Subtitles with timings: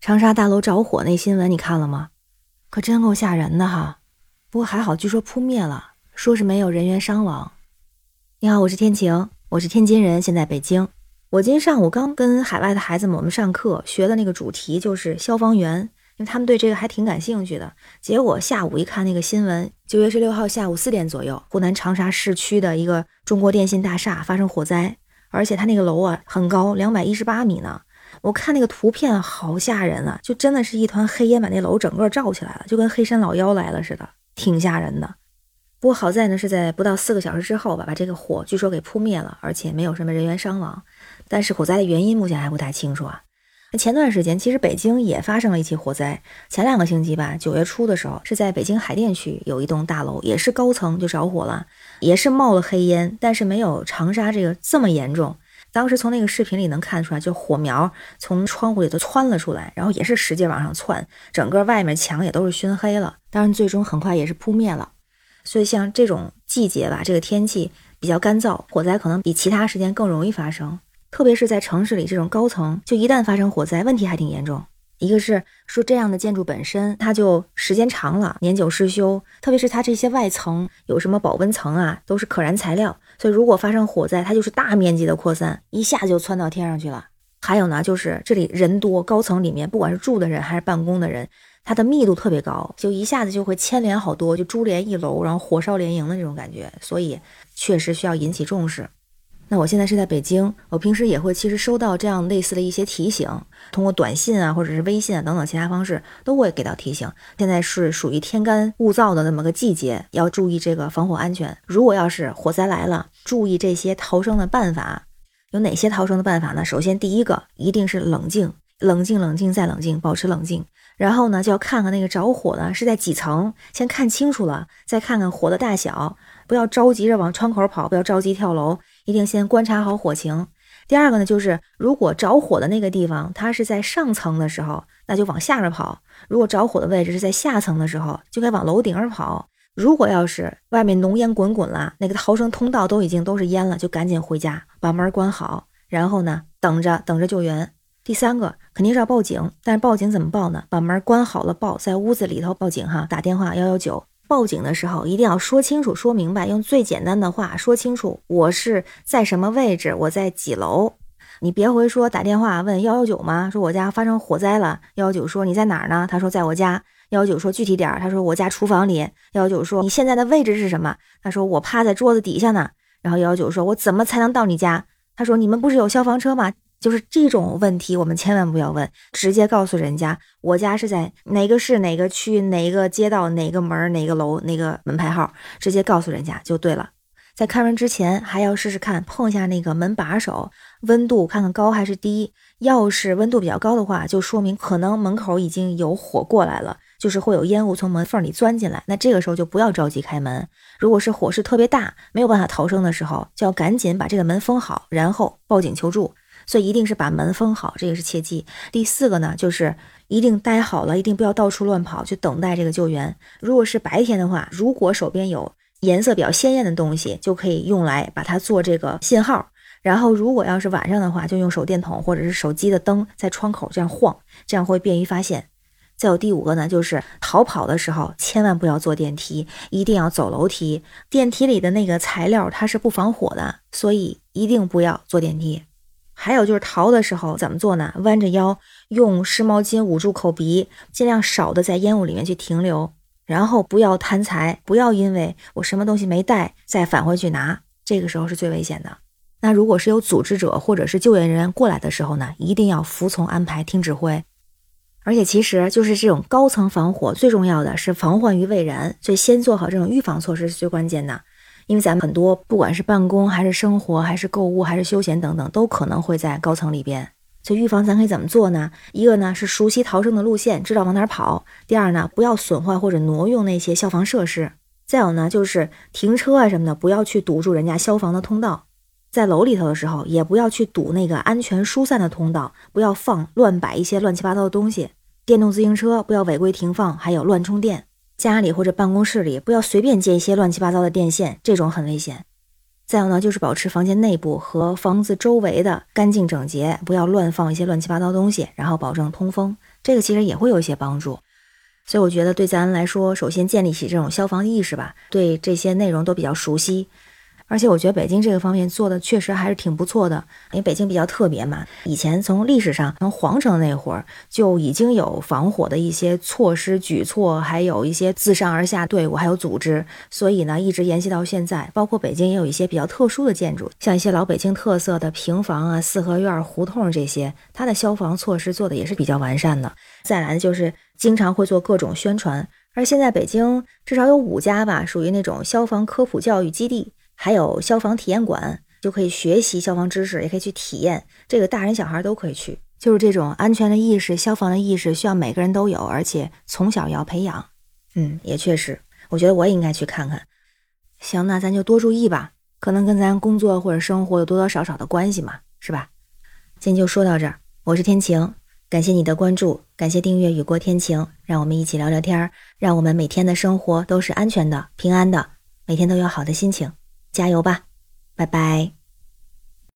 [0.00, 2.10] 长沙大楼着火那新闻你看了吗？
[2.70, 3.98] 可真够吓人的哈。
[4.50, 7.52] 不过还好，据说扑灭了，说是没有人员伤亡。
[8.40, 10.86] 你好，我是天晴，我是天津人，现在北京。
[11.30, 15.80] 我今天上午刚跟海外的孩子们我们上课，学的那个主题就是消防员，
[16.18, 17.72] 因为他们对这个还挺感兴趣的。
[18.00, 24.98] 结果下午一看那个新闻，九月十六号下午四点左右，湖南长沙市区的一个中国电信大厦发生火灾，
[25.30, 27.80] 而且它那个楼啊很高，两百一十八米呢。
[28.22, 35.14] 我看那个图片好吓人啊，就真的是一团黑烟把那楼整个罩起来了，就跟黑山老妖来了似的，挺吓人的。
[35.78, 40.82] 不过好在呢，是在不到四个小时之后吧，把这个火据说给扑灭了，而且没有什么人员伤亡。
[41.28, 43.22] 但是火灾的原因目前还不太清楚啊。
[43.78, 51.66] 前段时间其实北京也发生了一起火灾，前两个星期吧，九月初的时候是在北京海淀区有一栋大楼，也是高层就着火了，
[52.00, 55.36] 也是冒了黑烟，但是没有长沙这个这么严重。
[55.76, 63.18] 当时从那个视频里能看出来，就火苗从窗户里头窜了出来，然后也是使劲往上窜，整个外面墙也都是熏黑了。
[63.28, 64.92] 当然，最终很快也是扑灭了。
[65.44, 70.78] 所以像这种季节吧，这个天气比较干燥，火灾可能比其他时间更容易发生。
[71.10, 74.64] 特别是在城市里这种高层，就一旦发生火灾，问题还挺严重。
[74.96, 79.22] 一个是说这样的建筑本身，它就时间长了，年久失修。
[79.42, 87.06] 特别是它这些外层有什么保温层啊，都是可燃材料，所以如果发生火灾，它就是大面积的扩散，一下就窜到天上去了。
[87.40, 91.28] 还有呢，就是这里人多，高层里面不管是住的人还是办公的人，
[91.64, 97.20] 它的密度特别高，就一下子就会牵连好多，就株连一楼，然后火烧连营的这种感觉，所以
[97.54, 98.88] 确实需要引起重视。
[99.48, 103.30] 那我现在是在北京，我平时也会其实收到这样类似的一些提醒，
[103.70, 107.08] 通过短信啊，或者是微信啊等等其他方式都会给到提醒。
[107.38, 111.56] 现在是属于天干物燥的那么个季节，要注意这个防火安全。
[111.64, 115.04] 如果要是火灾来了，注意这些逃生的办法。
[115.52, 116.64] 有哪些逃生的办法呢？
[116.64, 120.64] 首先第一个一定是冷静，冷静，冷静再冷静，保持冷静。
[120.96, 126.16] 然后呢，就要看看那个着火呢是在几层，先看清楚了，再看看火的大小，
[126.48, 128.78] 不要着急着往窗口跑，不要着急跳楼。
[129.06, 130.46] 一定先观察好火情。
[130.86, 139.48] 第二个呢，就是如果着火的那个地方它是在上层的时候，那就往下边跑；如果着火的位置是在下层的时候，就该往楼顶上跑。
[139.74, 147.72] 如果要是外面浓烟滚滚了，那个逃生通道都已经都是烟了，就赶紧回家把门关好，然后呢等着等着救援。
[148.04, 150.64] 第三个肯定是要报警，但是报警怎么报呢？
[150.68, 154.04] 把门关好了报，在屋子里头报警哈，打电话幺幺九。
[154.28, 158.20] 报警的时候一定要说清楚、说明白，用最简单的话说清楚。
[158.26, 159.94] 我是在什么位置？
[159.94, 160.94] 我在几楼？
[161.40, 163.50] 你别回说打电话问幺幺九吗？
[163.50, 164.80] 说我家发生火灾了。
[164.94, 166.06] 幺幺九说你在哪儿呢？
[166.10, 166.82] 他说在我家。
[167.10, 168.00] 幺幺九说具体点儿。
[168.00, 168.98] 他说我家厨房里。
[169.32, 170.96] 幺幺九说你现在的位置是什么？
[171.22, 172.70] 他说我趴在桌子底下呢。
[173.02, 174.86] 然后幺幺九说我怎么才能到你家？
[175.14, 176.52] 他说你们不是有消防车吗？
[176.86, 186.90] 就是这种问题，我们千万不要问，直接告诉人家我家是在哪个市、哪个区、哪个街道、哪个门、哪个楼、哪个门牌号，直接告诉人家就对了。
[187.34, 190.52] 在开门之前，还要试试看碰一下那个门把手，
[190.82, 192.32] 温度看看高还是低。
[192.60, 198.84] 要是温度比较高的话，就说明可能门口已经有火过来了，就是会有烟雾从门缝里钻进来。
[198.86, 200.46] 那这个时候就不要着急开门。
[200.78, 206.14] 如果是火势特别大，没有办法逃生的时候，就要赶紧把这个门封好，然后报警求助。
[206.46, 208.46] 所以一定是把门封好，这个是切记。
[208.72, 209.74] 第四个呢，就是
[210.08, 213.14] 一定待好了，一定不要到处乱跑，去等待这个救援。
[213.40, 219.50] 如果是白天的话，如果手边有颜色比较鲜艳的东西，就可以用来把它做这个信号。
[219.82, 225.48] 然后如果要是晚上的话，就用手电筒或者是手机的灯在窗口这样晃，这样会便于发现。
[225.96, 230.82] 再有第五个呢，就是逃跑的时候千万不要坐电梯，一定要走楼梯。
[231.08, 235.62] 电梯里的那个材料它是不防火的，所以一定不要坐电梯。
[236.18, 237.92] 还有就是逃的时候怎么做呢？
[237.98, 242.90] 弯着腰，用湿毛巾捂住口鼻，尽量少的在烟雾里面去停留。
[243.26, 248.98] 然后不要贪财，不要因为我什么东西没带再返回去拿，这个时候是最危险的。
[249.40, 254.24] 那如果是有组织者或者是救援人员过来的时候呢，一定要服从安排，听指挥。
[255.04, 261.20] 而且其实就是这种高层防火，最重要的是防患于未然，所以先做好这种预防措施是最关键的。
[261.66, 267.08] 因为咱们很多不管是办公还是生活还是购物还是休闲等等，都可能会在高层里边。
[267.42, 268.70] 所以预防咱可以怎么做呢？
[268.92, 274.48] 一个呢是熟悉逃生的路线，知道往哪儿跑；第二呢，不要损坏或者挪用那些消防设施；
[274.84, 278.64] 再有呢就是停车啊什么的，不要去堵住人家消防的通道。
[279.10, 284.90] 在楼里头的时候，也不要去堵那个安全疏散的通道，不要放乱摆一些乱七八糟的东西。
[285.24, 287.85] 电动自行车不要违规停放，还有乱充电。
[288.16, 292.24] 家里或者办公室里不要随便接一些乱七八糟的电线，这种很危险。
[292.86, 301.18] 再有呢，就是保持房间内部和房子周围的干净整洁，不要乱放一些乱七八糟东西，然后保证通风，这个其实也会有一些帮助。
[301.84, 306.88] 所以我觉得对咱来说，首先建立起这种消防意识吧，对这些内容都比较熟悉。
[307.48, 311.64] 而且我觉得北京这个方面做的确实还是挺不错的，因为北京比较特别嘛。
[311.84, 321.70] 以前从历史上，从皇城那会儿就已经有防火的一些措施举措，还有一些自上而下队伍，还有组织，所以呢一直沿袭到现在。
[321.72, 329.72] 包括北京也有一些比较特殊的建筑，像一些老北京特色的平房啊、四合院、胡同这些，它的消防措施做的也是比较完善的。
[330.02, 336.92] 再来就是经常会做各种宣传，而现在北京至少有五家吧，属于那种消防科普教育基地。
[337.16, 341.04] 还有消防体验馆，就可以学习消防知识，也可以去体验。
[341.26, 342.60] 这个大人小孩都可以去。
[342.78, 347.46] 就是这种安全的意识、消防的意识，需要每个人都有，而且从小要培养。
[347.94, 348.78] 嗯，也确实，
[349.08, 350.22] 我觉得我也应该去看看。
[351.00, 352.32] 行，那咱就多注意吧。
[352.60, 355.88] 可能跟咱工作或者生活有多多少少的关系嘛，是吧？
[356.60, 357.40] 今天就说到这儿。
[357.64, 358.34] 我是天晴，
[358.68, 365.30] 感谢你的关注，感谢订阅雨过天晴，让我们一起聊聊天儿，让我们每天的生活都是安全的、平安的，
[365.64, 366.72] 每天都有好的心情。
[367.16, 367.64] 加油吧，
[368.14, 368.75] 拜拜。